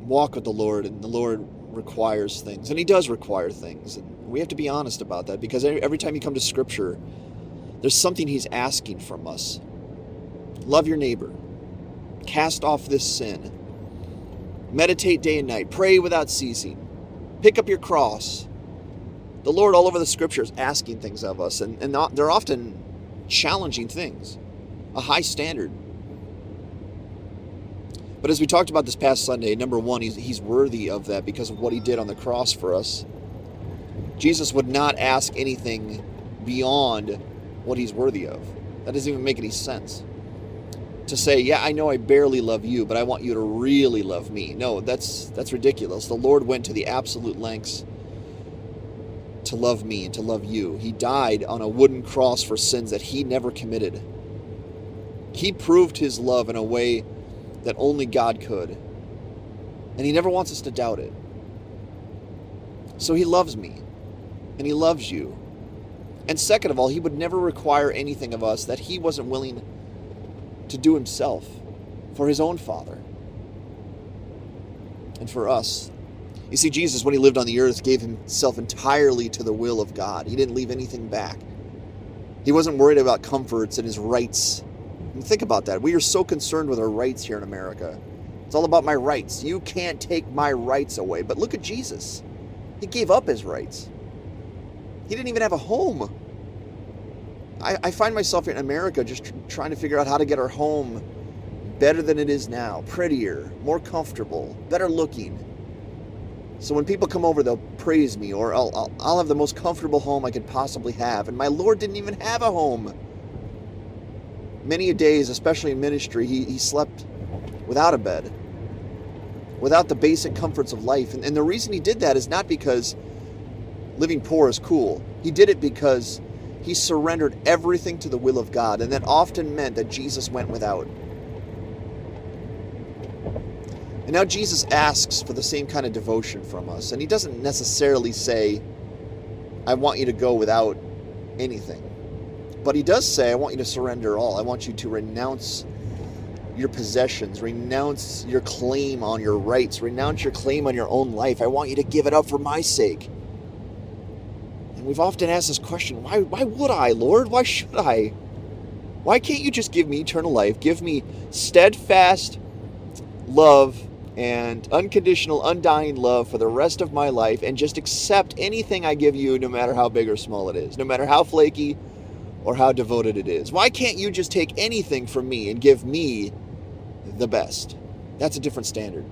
walk 0.00 0.34
with 0.34 0.44
the 0.44 0.50
Lord 0.52 0.84
and 0.84 1.02
the 1.02 1.08
Lord 1.08 1.46
requires 1.74 2.42
things, 2.42 2.70
and 2.70 2.78
He 2.78 2.84
does 2.84 3.08
require 3.08 3.50
things, 3.50 3.96
and 3.96 4.28
we 4.28 4.40
have 4.40 4.48
to 4.48 4.56
be 4.56 4.68
honest 4.68 5.00
about 5.00 5.28
that 5.28 5.40
because 5.40 5.64
every 5.64 5.98
time 5.98 6.14
you 6.14 6.20
come 6.20 6.34
to 6.34 6.40
Scripture, 6.40 6.98
there's 7.80 7.94
something 7.94 8.26
He's 8.26 8.46
asking 8.50 8.98
from 9.00 9.26
us. 9.28 9.60
Love 10.64 10.88
your 10.88 10.96
neighbor, 10.96 11.32
cast 12.26 12.64
off 12.64 12.86
this 12.86 13.04
sin, 13.04 13.52
meditate 14.72 15.22
day 15.22 15.38
and 15.38 15.48
night, 15.48 15.70
pray 15.70 15.98
without 16.00 16.30
ceasing, 16.30 16.76
pick 17.42 17.58
up 17.58 17.68
your 17.68 17.78
cross. 17.78 18.48
The 19.44 19.52
Lord, 19.52 19.74
all 19.74 19.88
over 19.88 19.98
the 19.98 20.06
Scriptures, 20.06 20.52
asking 20.56 21.00
things 21.00 21.24
of 21.24 21.40
us, 21.40 21.60
and, 21.60 21.80
and 21.82 21.94
they're 22.16 22.30
often 22.30 22.80
challenging 23.28 23.88
things, 23.88 24.38
a 24.94 25.00
high 25.00 25.20
standard. 25.20 25.70
But 28.22 28.30
as 28.30 28.40
we 28.40 28.46
talked 28.46 28.70
about 28.70 28.86
this 28.86 28.94
past 28.94 29.24
Sunday, 29.24 29.56
number 29.56 29.80
one, 29.80 30.00
he's, 30.00 30.14
he's 30.14 30.40
worthy 30.40 30.88
of 30.88 31.06
that 31.06 31.26
because 31.26 31.50
of 31.50 31.58
what 31.58 31.72
he 31.72 31.80
did 31.80 31.98
on 31.98 32.06
the 32.06 32.14
cross 32.14 32.52
for 32.52 32.72
us. 32.72 33.04
Jesus 34.16 34.52
would 34.52 34.68
not 34.68 34.96
ask 34.96 35.32
anything 35.36 36.04
beyond 36.44 37.20
what 37.64 37.78
he's 37.78 37.92
worthy 37.92 38.28
of. 38.28 38.40
That 38.84 38.94
doesn't 38.94 39.12
even 39.12 39.24
make 39.24 39.38
any 39.38 39.50
sense. 39.50 40.04
To 41.08 41.16
say, 41.16 41.40
yeah, 41.40 41.62
I 41.62 41.72
know 41.72 41.90
I 41.90 41.96
barely 41.96 42.40
love 42.40 42.64
you, 42.64 42.86
but 42.86 42.96
I 42.96 43.02
want 43.02 43.24
you 43.24 43.34
to 43.34 43.40
really 43.40 44.04
love 44.04 44.30
me. 44.30 44.54
No, 44.54 44.80
that's 44.80 45.26
that's 45.30 45.52
ridiculous. 45.52 46.06
The 46.06 46.14
Lord 46.14 46.46
went 46.46 46.64
to 46.66 46.72
the 46.72 46.86
absolute 46.86 47.38
lengths 47.38 47.84
to 49.44 49.56
love 49.56 49.84
me 49.84 50.04
and 50.04 50.14
to 50.14 50.22
love 50.22 50.44
you. 50.44 50.76
He 50.78 50.92
died 50.92 51.42
on 51.44 51.60
a 51.60 51.68
wooden 51.68 52.02
cross 52.02 52.42
for 52.42 52.56
sins 52.56 52.92
that 52.92 53.02
he 53.02 53.24
never 53.24 53.50
committed. 53.50 54.00
He 55.32 55.52
proved 55.52 55.98
his 55.98 56.18
love 56.20 56.48
in 56.48 56.56
a 56.56 56.62
way 56.62 57.04
that 57.64 57.76
only 57.78 58.06
God 58.06 58.40
could. 58.40 58.70
And 59.96 60.00
He 60.00 60.12
never 60.12 60.28
wants 60.28 60.50
us 60.52 60.60
to 60.62 60.70
doubt 60.70 60.98
it. 60.98 61.12
So 62.98 63.14
He 63.14 63.24
loves 63.24 63.56
me, 63.56 63.80
and 64.58 64.66
He 64.66 64.72
loves 64.72 65.10
you. 65.10 65.36
And 66.28 66.38
second 66.38 66.70
of 66.70 66.78
all, 66.78 66.88
He 66.88 67.00
would 67.00 67.16
never 67.16 67.38
require 67.38 67.90
anything 67.90 68.32
of 68.34 68.44
us 68.44 68.64
that 68.64 68.80
He 68.80 68.98
wasn't 68.98 69.28
willing 69.28 69.62
to 70.68 70.78
do 70.78 70.94
Himself 70.94 71.46
for 72.14 72.28
His 72.28 72.40
own 72.40 72.58
Father 72.58 72.98
and 75.20 75.30
for 75.30 75.48
us. 75.48 75.90
You 76.50 76.56
see, 76.56 76.70
Jesus, 76.70 77.04
when 77.04 77.14
He 77.14 77.18
lived 77.18 77.38
on 77.38 77.46
the 77.46 77.60
earth, 77.60 77.82
gave 77.82 78.00
Himself 78.00 78.58
entirely 78.58 79.28
to 79.30 79.42
the 79.42 79.52
will 79.52 79.80
of 79.80 79.94
God, 79.94 80.26
He 80.26 80.36
didn't 80.36 80.54
leave 80.54 80.70
anything 80.70 81.08
back. 81.08 81.38
He 82.44 82.52
wasn't 82.52 82.78
worried 82.78 82.98
about 82.98 83.22
comforts 83.22 83.78
and 83.78 83.86
His 83.86 83.98
rights 83.98 84.64
think 85.20 85.42
about 85.42 85.66
that. 85.66 85.82
We 85.82 85.94
are 85.94 86.00
so 86.00 86.24
concerned 86.24 86.70
with 86.70 86.78
our 86.78 86.88
rights 86.88 87.22
here 87.22 87.36
in 87.36 87.42
America. 87.42 87.98
It's 88.46 88.54
all 88.54 88.64
about 88.64 88.84
my 88.84 88.94
rights. 88.94 89.44
You 89.44 89.60
can't 89.60 90.00
take 90.00 90.26
my 90.32 90.52
rights 90.52 90.98
away. 90.98 91.22
But 91.22 91.38
look 91.38 91.54
at 91.54 91.62
Jesus. 91.62 92.22
He 92.80 92.86
gave 92.86 93.10
up 93.10 93.26
his 93.26 93.44
rights. 93.44 93.88
He 95.08 95.14
didn't 95.14 95.28
even 95.28 95.42
have 95.42 95.52
a 95.52 95.58
home. 95.58 96.12
I, 97.60 97.76
I 97.84 97.90
find 97.90 98.14
myself 98.14 98.48
in 98.48 98.56
America 98.56 99.04
just 99.04 99.24
tr- 99.24 99.34
trying 99.48 99.70
to 99.70 99.76
figure 99.76 99.98
out 99.98 100.06
how 100.06 100.18
to 100.18 100.24
get 100.24 100.38
our 100.38 100.48
home 100.48 101.02
better 101.78 102.02
than 102.02 102.18
it 102.18 102.30
is 102.30 102.48
now, 102.48 102.82
prettier, 102.88 103.52
more 103.62 103.80
comfortable, 103.80 104.56
better 104.68 104.88
looking. 104.88 105.38
So 106.58 106.74
when 106.74 106.84
people 106.84 107.08
come 107.08 107.24
over, 107.24 107.42
they'll 107.42 107.56
praise 107.78 108.16
me, 108.16 108.32
or 108.32 108.54
I'll, 108.54 108.70
I'll, 108.74 108.92
I'll 109.00 109.18
have 109.18 109.28
the 109.28 109.34
most 109.34 109.56
comfortable 109.56 110.00
home 110.00 110.24
I 110.24 110.30
could 110.30 110.46
possibly 110.46 110.92
have. 110.92 111.28
And 111.28 111.36
my 111.36 111.48
Lord 111.48 111.78
didn't 111.78 111.96
even 111.96 112.20
have 112.20 112.42
a 112.42 112.50
home 112.50 112.94
many 114.64 114.90
a 114.90 114.94
days, 114.94 115.28
especially 115.28 115.72
in 115.72 115.80
ministry, 115.80 116.26
he, 116.26 116.44
he 116.44 116.58
slept 116.58 117.04
without 117.66 117.94
a 117.94 117.98
bed, 117.98 118.32
without 119.60 119.88
the 119.88 119.94
basic 119.94 120.34
comforts 120.34 120.72
of 120.72 120.84
life. 120.84 121.14
And, 121.14 121.24
and 121.24 121.36
the 121.36 121.42
reason 121.42 121.72
he 121.72 121.80
did 121.80 122.00
that 122.00 122.16
is 122.16 122.28
not 122.28 122.48
because 122.48 122.96
living 123.98 124.20
poor 124.20 124.48
is 124.48 124.58
cool. 124.58 125.02
He 125.22 125.30
did 125.30 125.48
it 125.48 125.60
because 125.60 126.20
he 126.62 126.74
surrendered 126.74 127.36
everything 127.46 127.98
to 128.00 128.08
the 128.08 128.18
will 128.18 128.38
of 128.38 128.52
God, 128.52 128.80
and 128.80 128.92
that 128.92 129.04
often 129.04 129.54
meant 129.54 129.76
that 129.76 129.88
Jesus 129.90 130.30
went 130.30 130.48
without. 130.48 130.86
And 134.04 134.12
now 134.12 134.24
Jesus 134.24 134.64
asks 134.70 135.22
for 135.22 135.32
the 135.32 135.42
same 135.42 135.66
kind 135.66 135.86
of 135.86 135.92
devotion 135.92 136.42
from 136.42 136.68
us, 136.68 136.92
and 136.92 137.00
he 137.00 137.06
doesn't 137.06 137.42
necessarily 137.42 138.12
say, 138.12 138.62
I 139.66 139.74
want 139.74 139.98
you 139.98 140.06
to 140.06 140.12
go 140.12 140.34
without 140.34 140.76
anything. 141.38 141.91
But 142.64 142.74
he 142.76 142.82
does 142.82 143.06
say, 143.06 143.30
I 143.30 143.34
want 143.34 143.54
you 143.54 143.58
to 143.58 143.64
surrender 143.64 144.16
all. 144.16 144.38
I 144.38 144.42
want 144.42 144.66
you 144.66 144.72
to 144.74 144.88
renounce 144.88 145.64
your 146.56 146.68
possessions, 146.68 147.40
renounce 147.40 148.24
your 148.26 148.42
claim 148.42 149.02
on 149.02 149.20
your 149.20 149.38
rights, 149.38 149.80
renounce 149.80 150.22
your 150.22 150.32
claim 150.32 150.66
on 150.66 150.74
your 150.74 150.88
own 150.88 151.12
life. 151.12 151.40
I 151.40 151.46
want 151.46 151.70
you 151.70 151.76
to 151.76 151.82
give 151.82 152.06
it 152.06 152.12
up 152.12 152.26
for 152.26 152.38
my 152.38 152.60
sake. 152.60 153.08
And 154.76 154.86
we've 154.86 155.00
often 155.00 155.30
asked 155.30 155.48
this 155.48 155.58
question 155.58 156.02
why, 156.02 156.20
why 156.20 156.44
would 156.44 156.70
I, 156.70 156.90
Lord? 156.90 157.28
Why 157.28 157.42
should 157.42 157.76
I? 157.76 158.08
Why 159.02 159.18
can't 159.18 159.40
you 159.40 159.50
just 159.50 159.72
give 159.72 159.88
me 159.88 160.00
eternal 160.00 160.30
life? 160.30 160.60
Give 160.60 160.80
me 160.82 161.02
steadfast 161.30 162.38
love 163.26 163.80
and 164.16 164.68
unconditional, 164.70 165.44
undying 165.44 165.96
love 165.96 166.28
for 166.28 166.38
the 166.38 166.46
rest 166.46 166.80
of 166.80 166.92
my 166.92 167.08
life 167.08 167.42
and 167.42 167.56
just 167.56 167.78
accept 167.78 168.34
anything 168.36 168.84
I 168.84 168.94
give 168.94 169.16
you, 169.16 169.38
no 169.38 169.48
matter 169.48 169.74
how 169.74 169.88
big 169.88 170.08
or 170.08 170.16
small 170.16 170.50
it 170.50 170.56
is, 170.56 170.76
no 170.76 170.84
matter 170.84 171.06
how 171.06 171.24
flaky 171.24 171.76
or 172.44 172.56
how 172.56 172.72
devoted 172.72 173.16
it 173.16 173.28
is. 173.28 173.52
Why 173.52 173.70
can't 173.70 173.98
you 173.98 174.10
just 174.10 174.32
take 174.32 174.52
anything 174.56 175.06
from 175.06 175.28
me 175.28 175.50
and 175.50 175.60
give 175.60 175.84
me 175.84 176.32
the 177.18 177.28
best? 177.28 177.76
That's 178.18 178.36
a 178.36 178.40
different 178.40 178.66
standard. 178.66 179.04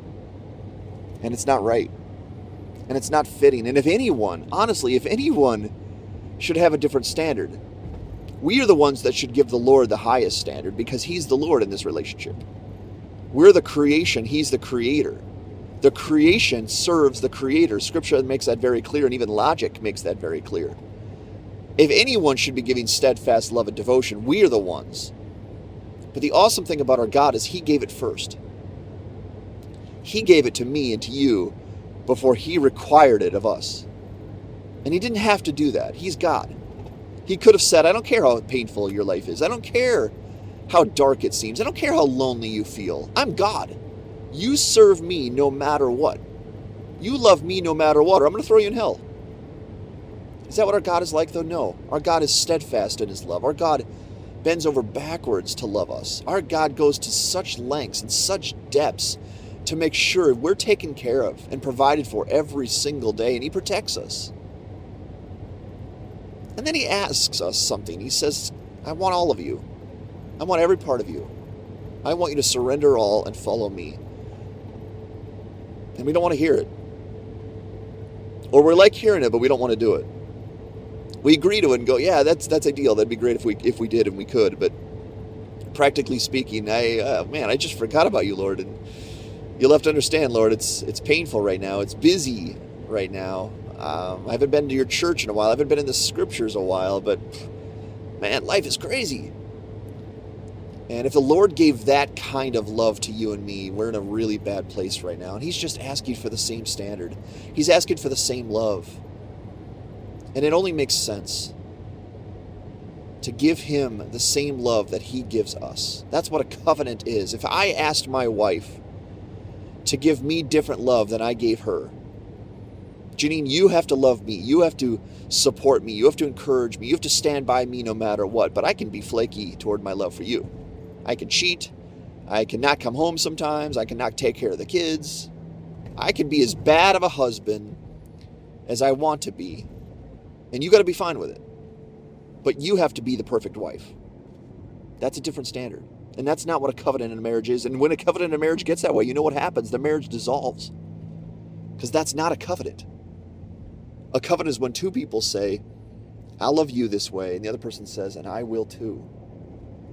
And 1.22 1.32
it's 1.34 1.46
not 1.46 1.62
right. 1.62 1.90
And 2.88 2.96
it's 2.96 3.10
not 3.10 3.26
fitting. 3.26 3.66
And 3.68 3.78
if 3.78 3.87
anyone, 3.87 4.49
honestly, 4.50 4.96
if 4.96 5.06
anyone 5.06 5.72
should 6.38 6.56
have 6.56 6.72
a 6.72 6.78
different 6.78 7.06
standard, 7.06 7.58
we 8.40 8.60
are 8.60 8.66
the 8.66 8.75
ones 8.75 9.02
that 9.02 9.14
should 9.14 9.34
give 9.34 9.50
the 9.50 9.56
Lord 9.58 9.88
the 9.88 9.96
highest 9.99 10.40
standard 10.40 10.76
because 10.76 11.02
He's 11.02 11.26
the 11.26 11.37
Lord 11.37 11.62
in 11.62 11.70
this 11.70 11.84
relationship. 11.84 12.34
We're 13.32 13.52
the 13.52 13.62
creation, 13.62 14.25
He's 14.25 14.50
the 14.50 14.58
creator. 14.58 15.20
The 15.82 15.90
creation 15.90 16.68
serves 16.68 17.20
the 17.20 17.28
creator. 17.28 17.80
Scripture 17.80 18.22
makes 18.22 18.46
that 18.46 18.58
very 18.58 18.82
clear, 18.82 19.04
and 19.04 19.14
even 19.14 19.28
logic 19.28 19.80
makes 19.82 20.02
that 20.02 20.16
very 20.16 20.40
clear. 20.40 20.75
If 21.80 21.90
anyone 21.90 22.37
should 22.37 22.54
be 22.54 22.60
giving 22.60 22.87
steadfast 22.87 23.52
love 23.52 23.66
and 23.66 23.75
devotion, 23.75 24.26
we 24.26 24.44
are 24.44 24.50
the 24.50 24.58
ones. 24.58 25.14
But 26.12 26.20
the 26.20 26.32
awesome 26.32 26.66
thing 26.66 26.78
about 26.78 26.99
our 26.99 27.06
God 27.06 27.34
is 27.34 27.46
He 27.46 27.62
gave 27.62 27.82
it 27.82 27.90
first. 27.90 28.37
He 30.02 30.20
gave 30.20 30.44
it 30.44 30.54
to 30.56 30.66
me 30.66 30.92
and 30.92 31.00
to 31.00 31.10
you 31.10 31.54
before 32.04 32.34
He 32.34 32.58
required 32.58 33.22
it 33.22 33.32
of 33.32 33.46
us. 33.46 33.87
And 34.84 34.92
He 34.92 35.00
didn't 35.00 35.16
have 35.16 35.42
to 35.44 35.52
do 35.52 35.70
that. 35.70 35.94
He's 35.94 36.16
God. 36.16 36.54
He 37.25 37.38
could 37.38 37.54
have 37.54 37.62
said, 37.62 37.87
I 37.87 37.92
don't 37.92 38.04
care 38.04 38.25
how 38.25 38.38
painful 38.40 38.92
your 38.92 39.04
life 39.04 39.26
is. 39.26 39.40
I 39.40 39.49
don't 39.49 39.64
care 39.64 40.12
how 40.68 40.84
dark 40.84 41.25
it 41.25 41.32
seems. 41.32 41.62
I 41.62 41.64
don't 41.64 41.75
care 41.75 41.94
how 41.94 42.04
lonely 42.04 42.49
you 42.49 42.62
feel. 42.62 43.10
I'm 43.16 43.34
God. 43.34 43.75
You 44.34 44.58
serve 44.58 45.00
me 45.00 45.30
no 45.30 45.50
matter 45.50 45.90
what. 45.90 46.20
You 47.00 47.16
love 47.16 47.42
me 47.42 47.62
no 47.62 47.72
matter 47.72 48.02
what, 48.02 48.20
or 48.20 48.26
I'm 48.26 48.32
going 48.32 48.42
to 48.42 48.46
throw 48.46 48.58
you 48.58 48.66
in 48.66 48.75
hell. 48.75 49.00
Is 50.50 50.57
that 50.57 50.66
what 50.66 50.75
our 50.75 50.80
God 50.80 51.04
is 51.04 51.12
like, 51.12 51.30
though? 51.30 51.42
No. 51.42 51.76
Our 51.90 52.00
God 52.00 52.25
is 52.25 52.35
steadfast 52.35 53.00
in 53.00 53.09
his 53.09 53.23
love. 53.23 53.45
Our 53.45 53.52
God 53.52 53.87
bends 54.42 54.66
over 54.66 54.83
backwards 54.83 55.54
to 55.54 55.66
love 55.66 55.92
us. 55.92 56.25
Our 56.26 56.42
God 56.42 56.75
goes 56.75 56.99
to 56.99 57.11
such 57.12 57.61
lengths 57.61 58.00
and 58.00 58.11
such 58.11 58.57
depths 58.69 59.16
to 59.66 59.76
make 59.76 59.95
sure 59.95 60.35
we're 60.35 60.57
taken 60.57 60.92
care 60.92 61.23
of 61.23 61.40
and 61.52 61.62
provided 61.62 62.09
for 62.09 62.26
every 62.28 62.66
single 62.66 63.12
day, 63.12 63.37
and 63.37 63.45
he 63.45 63.49
protects 63.49 63.97
us. 63.97 64.33
And 66.57 66.66
then 66.66 66.75
he 66.75 66.88
asks 66.88 67.40
us 67.40 67.57
something. 67.57 68.00
He 68.00 68.11
says, 68.11 68.50
I 68.85 68.90
want 68.90 69.14
all 69.14 69.30
of 69.30 69.38
you. 69.38 69.62
I 70.40 70.45
want 70.45 70.62
every 70.62 70.78
part 70.78 71.00
of 71.00 71.09
you. 71.09 71.30
I 72.04 72.14
want 72.14 72.33
you 72.33 72.37
to 72.37 72.42
surrender 72.42 72.99
all 72.99 73.25
and 73.25 73.37
follow 73.37 73.69
me. 73.69 74.00
And 75.97 76.04
we 76.07 76.12
don't 76.12 76.23
want 76.23 76.33
to 76.33 76.38
hear 76.38 76.54
it. 76.54 76.66
Or 78.50 78.64
we 78.64 78.75
like 78.75 78.97
hearing 78.97 79.23
it, 79.23 79.30
but 79.30 79.38
we 79.38 79.47
don't 79.47 79.61
want 79.61 79.71
to 79.71 79.78
do 79.78 79.95
it. 79.95 80.07
We 81.22 81.34
agree 81.34 81.60
to 81.60 81.72
it 81.72 81.80
and 81.80 81.86
go, 81.86 81.98
yeah, 81.98 82.22
that's 82.22 82.46
that's 82.46 82.66
ideal. 82.66 82.94
That'd 82.94 83.08
be 83.10 83.16
great 83.16 83.36
if 83.36 83.44
we 83.44 83.56
if 83.56 83.78
we 83.80 83.88
did 83.88 84.06
and 84.06 84.16
we 84.16 84.24
could. 84.24 84.58
But 84.58 84.72
practically 85.74 86.18
speaking, 86.18 86.70
I 86.70 87.00
uh, 87.00 87.24
man, 87.24 87.50
I 87.50 87.56
just 87.56 87.78
forgot 87.78 88.06
about 88.06 88.26
you, 88.26 88.36
Lord. 88.36 88.60
And 88.60 88.78
you'll 89.58 89.72
have 89.72 89.82
to 89.82 89.88
understand, 89.90 90.32
Lord, 90.32 90.52
it's 90.52 90.82
it's 90.82 91.00
painful 91.00 91.40
right 91.40 91.60
now. 91.60 91.80
It's 91.80 91.94
busy 91.94 92.56
right 92.88 93.10
now. 93.10 93.52
Um, 93.78 94.28
I 94.28 94.32
haven't 94.32 94.50
been 94.50 94.68
to 94.68 94.74
your 94.74 94.84
church 94.84 95.24
in 95.24 95.30
a 95.30 95.32
while. 95.32 95.48
I 95.48 95.50
haven't 95.50 95.68
been 95.68 95.78
in 95.78 95.86
the 95.86 95.94
scriptures 95.94 96.54
a 96.54 96.60
while. 96.60 97.00
But 97.00 97.20
man, 98.20 98.44
life 98.46 98.66
is 98.66 98.76
crazy. 98.76 99.32
And 100.90 101.06
if 101.06 101.12
the 101.12 101.20
Lord 101.20 101.54
gave 101.54 101.84
that 101.86 102.16
kind 102.16 102.56
of 102.56 102.68
love 102.68 103.00
to 103.02 103.12
you 103.12 103.32
and 103.32 103.46
me, 103.46 103.70
we're 103.70 103.88
in 103.88 103.94
a 103.94 104.00
really 104.00 104.38
bad 104.38 104.68
place 104.68 105.02
right 105.02 105.18
now. 105.18 105.34
And 105.34 105.42
He's 105.42 105.56
just 105.56 105.80
asking 105.80 106.16
for 106.16 106.28
the 106.28 106.38
same 106.38 106.66
standard, 106.66 107.16
He's 107.54 107.68
asking 107.68 107.98
for 107.98 108.08
the 108.08 108.16
same 108.16 108.50
love. 108.50 108.88
And 110.34 110.44
it 110.44 110.52
only 110.52 110.72
makes 110.72 110.94
sense 110.94 111.54
to 113.22 113.32
give 113.32 113.60
Him 113.60 114.10
the 114.12 114.20
same 114.20 114.58
love 114.60 114.90
that 114.90 115.02
He 115.02 115.22
gives 115.22 115.54
us. 115.56 116.04
That's 116.10 116.30
what 116.30 116.40
a 116.40 116.56
covenant 116.64 117.06
is. 117.06 117.34
If 117.34 117.44
I 117.44 117.70
asked 117.72 118.08
my 118.08 118.28
wife 118.28 118.80
to 119.87 119.96
give 119.96 120.22
me 120.22 120.42
different 120.42 120.80
love 120.80 121.10
than 121.10 121.20
I 121.20 121.34
gave 121.34 121.60
her, 121.60 121.90
Janine, 123.16 123.49
you 123.49 123.68
have 123.68 123.87
to 123.88 123.94
love 123.94 124.25
me. 124.25 124.34
You 124.34 124.62
have 124.62 124.76
to 124.78 125.00
support 125.28 125.84
me. 125.84 125.92
You 125.92 126.06
have 126.06 126.16
to 126.16 126.26
encourage 126.26 126.78
me. 126.78 126.87
You 126.87 126.94
have 126.94 127.02
to 127.02 127.10
stand 127.10 127.46
by 127.46 127.66
me 127.66 127.82
no 127.82 127.92
matter 127.92 128.26
what. 128.26 128.54
But 128.54 128.64
I 128.64 128.72
can 128.72 128.88
be 128.88 129.02
flaky 129.02 129.56
toward 129.56 129.82
my 129.82 129.92
love 129.92 130.14
for 130.14 130.22
you. 130.22 130.49
I 131.04 131.16
can 131.16 131.28
cheat. 131.28 131.70
I 132.28 132.46
can 132.46 132.60
not 132.60 132.80
come 132.80 132.94
home 132.94 133.18
sometimes. 133.18 133.76
I 133.76 133.84
can 133.84 133.99
not 133.99 134.16
take 134.16 134.37
care 134.37 134.52
of 134.52 134.58
the 134.58 134.66
kids. 134.66 135.30
I 135.99 136.12
can 136.12 136.28
be 136.30 136.42
as 136.42 136.54
bad 136.54 136.96
of 136.96 137.02
a 137.02 137.08
husband 137.10 137.76
as 138.68 138.80
I 138.82 138.92
want 138.92 139.22
to 139.22 139.32
be. 139.32 139.66
And 140.52 140.64
you 140.64 140.71
got 140.71 140.78
to 140.78 140.85
be 140.85 140.92
fine 140.92 141.19
with 141.19 141.30
it. 141.30 141.40
But 142.42 142.61
you 142.61 142.76
have 142.76 142.95
to 142.95 143.02
be 143.02 143.16
the 143.16 143.25
perfect 143.25 143.57
wife. 143.57 143.85
That's 145.00 145.19
a 145.19 145.21
different 145.21 145.47
standard. 145.47 145.85
And 146.19 146.26
that's 146.26 146.47
not 146.47 146.61
what 146.61 146.71
a 146.71 146.83
covenant 146.83 147.12
in 147.12 147.19
a 147.19 147.23
marriage 147.23 147.50
is. 147.50 147.64
And 147.66 147.80
when 147.80 147.92
a 147.92 147.97
covenant 147.97 148.33
in 148.33 148.35
a 148.35 148.40
marriage 148.40 148.64
gets 148.64 148.83
that 148.83 148.95
way, 148.95 149.04
you 149.04 149.14
know 149.14 149.23
what 149.23 149.33
happens? 149.33 149.71
The 149.71 149.78
marriage 149.78 150.09
dissolves. 150.09 150.73
Because 151.76 151.90
that's 151.90 152.14
not 152.14 152.33
a 152.33 152.37
covenant. 152.37 152.85
A 154.12 154.21
covenant 154.21 154.50
is 154.50 154.61
when 154.61 154.73
two 154.73 154.90
people 154.90 155.21
say, 155.21 155.62
I 156.40 156.49
love 156.49 156.71
you 156.71 156.88
this 156.88 157.11
way, 157.11 157.37
and 157.37 157.45
the 157.45 157.49
other 157.49 157.59
person 157.59 157.87
says, 157.87 158.16
and 158.16 158.26
I 158.26 158.42
will 158.42 158.64
too. 158.64 159.09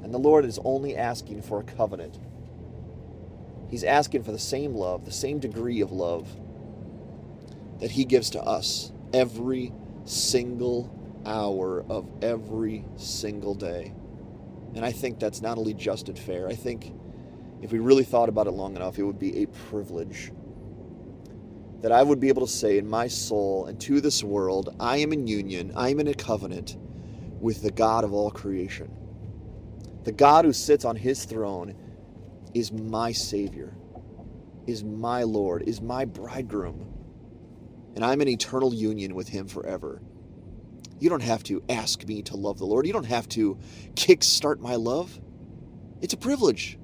And 0.04 0.14
the 0.14 0.18
Lord 0.18 0.46
is 0.46 0.60
only 0.64 0.96
asking 0.96 1.42
for 1.42 1.60
a 1.60 1.64
covenant. 1.64 2.20
He's 3.70 3.84
asking 3.84 4.24
for 4.24 4.32
the 4.32 4.40
same 4.40 4.74
love, 4.74 5.06
the 5.06 5.12
same 5.12 5.40
degree 5.40 5.82
of 5.82 5.92
love 5.92 6.30
that 7.80 7.92
He 7.92 8.06
gives 8.06 8.30
to 8.32 8.42
us 8.42 8.92
every 9.14 9.74
single 10.08 10.94
hour 11.26 11.84
of 11.90 12.10
every 12.22 12.86
single 12.96 13.54
day. 13.54 13.94
And 14.76 14.86
I 14.86 14.92
think 14.92 15.20
that's 15.20 15.42
not 15.42 15.58
only 15.58 15.74
just 15.74 16.10
and 16.10 16.18
fair, 16.18 16.48
I 16.48 16.56
think 16.56 16.94
if 17.62 17.72
we 17.72 17.80
really 17.80 18.04
thought 18.04 18.30
about 18.30 18.48
it 18.48 18.52
long 18.52 18.76
enough, 18.76 19.00
it 19.00 19.04
would 19.04 19.20
be 19.20 19.44
a 19.44 19.48
privilege 19.48 20.32
that 21.82 21.92
I 21.92 22.04
would 22.04 22.20
be 22.20 22.30
able 22.30 22.46
to 22.46 22.52
say 22.52 22.78
in 22.78 22.88
my 22.88 23.08
soul 23.08 23.66
and 23.68 23.80
to 23.82 24.02
this 24.02 24.24
world, 24.24 24.76
I 24.80 24.98
am 24.98 25.14
in 25.14 25.28
union, 25.28 25.72
I 25.76 25.90
am 25.90 26.00
in 26.00 26.08
a 26.08 26.14
covenant 26.14 26.78
with 27.40 27.62
the 27.62 27.72
God 27.72 28.04
of 28.04 28.14
all 28.14 28.32
creation. 28.32 28.92
The 30.04 30.12
God 30.12 30.46
who 30.46 30.54
sits 30.54 30.86
on 30.86 30.96
his 30.96 31.26
throne 31.26 31.76
is 32.54 32.72
my 32.72 33.12
Savior, 33.12 33.76
is 34.66 34.84
my 34.84 35.24
Lord, 35.24 35.64
is 35.64 35.82
my 35.82 36.06
bridegroom. 36.06 36.97
And 37.96 38.06
I'm 38.06 38.22
in 38.22 38.28
eternal 38.28 38.74
union 38.74 39.16
with 39.16 39.30
him 39.30 39.48
forever. 39.48 40.02
You 41.00 41.10
don't 41.10 41.22
have 41.24 41.44
to 41.44 41.64
ask 41.70 42.06
me 42.06 42.22
to 42.24 42.38
love 42.38 42.58
the 42.58 42.66
Lord. 42.66 42.88
You 42.88 42.94
don't 42.94 43.06
have 43.06 43.28
to 43.30 43.58
kickstart 43.94 44.60
my 44.60 44.76
love. 44.76 45.20
It's 46.02 46.14
a 46.14 46.18
privilege 46.18 46.78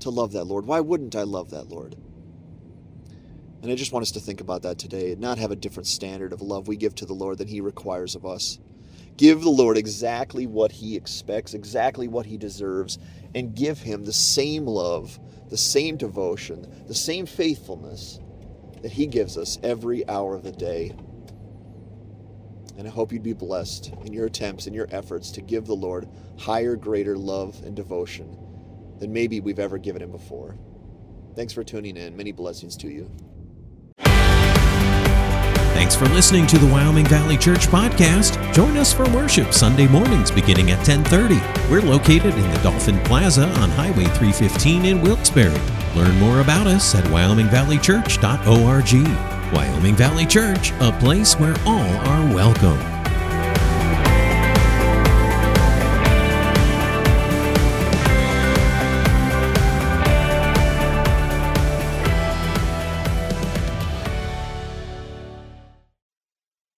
to 0.00 0.10
love 0.10 0.32
that 0.32 0.44
Lord. 0.44 0.66
Why 0.66 0.80
wouldn't 0.80 1.16
I 1.16 1.22
love 1.22 1.50
that 1.50 1.68
Lord? 1.68 1.96
And 3.62 3.72
I 3.72 3.74
just 3.74 3.92
want 3.92 4.02
us 4.02 4.12
to 4.12 4.20
think 4.20 4.40
about 4.40 4.62
that 4.62 4.78
today 4.78 5.12
and 5.12 5.20
not 5.20 5.38
have 5.38 5.50
a 5.50 5.56
different 5.56 5.86
standard 5.86 6.32
of 6.32 6.42
love 6.42 6.68
we 6.68 6.76
give 6.76 6.94
to 6.96 7.06
the 7.06 7.14
Lord 7.14 7.38
than 7.38 7.48
He 7.48 7.60
requires 7.60 8.14
of 8.14 8.26
us. 8.26 8.58
Give 9.16 9.40
the 9.40 9.50
Lord 9.50 9.78
exactly 9.78 10.46
what 10.46 10.72
he 10.72 10.94
expects, 10.94 11.54
exactly 11.54 12.06
what 12.06 12.26
he 12.26 12.36
deserves, 12.36 12.98
and 13.34 13.54
give 13.54 13.78
him 13.80 14.04
the 14.04 14.12
same 14.12 14.66
love, 14.66 15.18
the 15.48 15.56
same 15.56 15.96
devotion, 15.96 16.84
the 16.86 16.94
same 16.94 17.24
faithfulness 17.24 18.20
that 18.82 18.92
he 18.92 19.06
gives 19.06 19.36
us 19.36 19.58
every 19.62 20.06
hour 20.08 20.34
of 20.34 20.42
the 20.42 20.52
day. 20.52 20.94
And 22.78 22.86
I 22.86 22.90
hope 22.90 23.12
you'd 23.12 23.22
be 23.22 23.32
blessed 23.32 23.92
in 24.04 24.12
your 24.12 24.26
attempts 24.26 24.66
and 24.66 24.74
your 24.74 24.86
efforts 24.90 25.30
to 25.32 25.40
give 25.40 25.66
the 25.66 25.74
Lord 25.74 26.08
higher, 26.38 26.76
greater 26.76 27.16
love 27.16 27.60
and 27.64 27.74
devotion 27.74 28.36
than 28.98 29.12
maybe 29.12 29.40
we've 29.40 29.58
ever 29.58 29.78
given 29.78 30.02
him 30.02 30.10
before. 30.10 30.56
Thanks 31.34 31.52
for 31.52 31.64
tuning 31.64 31.96
in. 31.96 32.16
Many 32.16 32.32
blessings 32.32 32.76
to 32.78 32.88
you. 32.88 33.10
Thanks 35.76 35.94
for 35.94 36.06
listening 36.06 36.46
to 36.48 36.58
the 36.58 36.66
Wyoming 36.66 37.04
Valley 37.06 37.36
Church 37.36 37.66
podcast. 37.68 38.54
Join 38.54 38.76
us 38.78 38.92
for 38.92 39.04
worship 39.10 39.52
Sunday 39.52 39.86
mornings 39.86 40.30
beginning 40.30 40.70
at 40.70 40.84
10:30. 40.84 41.38
We're 41.70 41.82
located 41.82 42.34
in 42.34 42.50
the 42.50 42.58
Dolphin 42.62 42.98
Plaza 43.00 43.44
on 43.60 43.70
Highway 43.70 44.06
315 44.06 44.86
in 44.86 45.02
Wilkes-Barre. 45.02 45.75
Learn 45.96 46.18
more 46.18 46.40
about 46.40 46.66
us 46.66 46.94
at 46.94 47.04
wyomingvalleychurch.org. 47.04 49.54
Wyoming 49.54 49.96
Valley 49.96 50.26
Church, 50.26 50.72
a 50.80 50.92
place 50.92 51.34
where 51.34 51.56
all 51.64 51.96
are 52.06 52.34
welcome. 52.34 52.95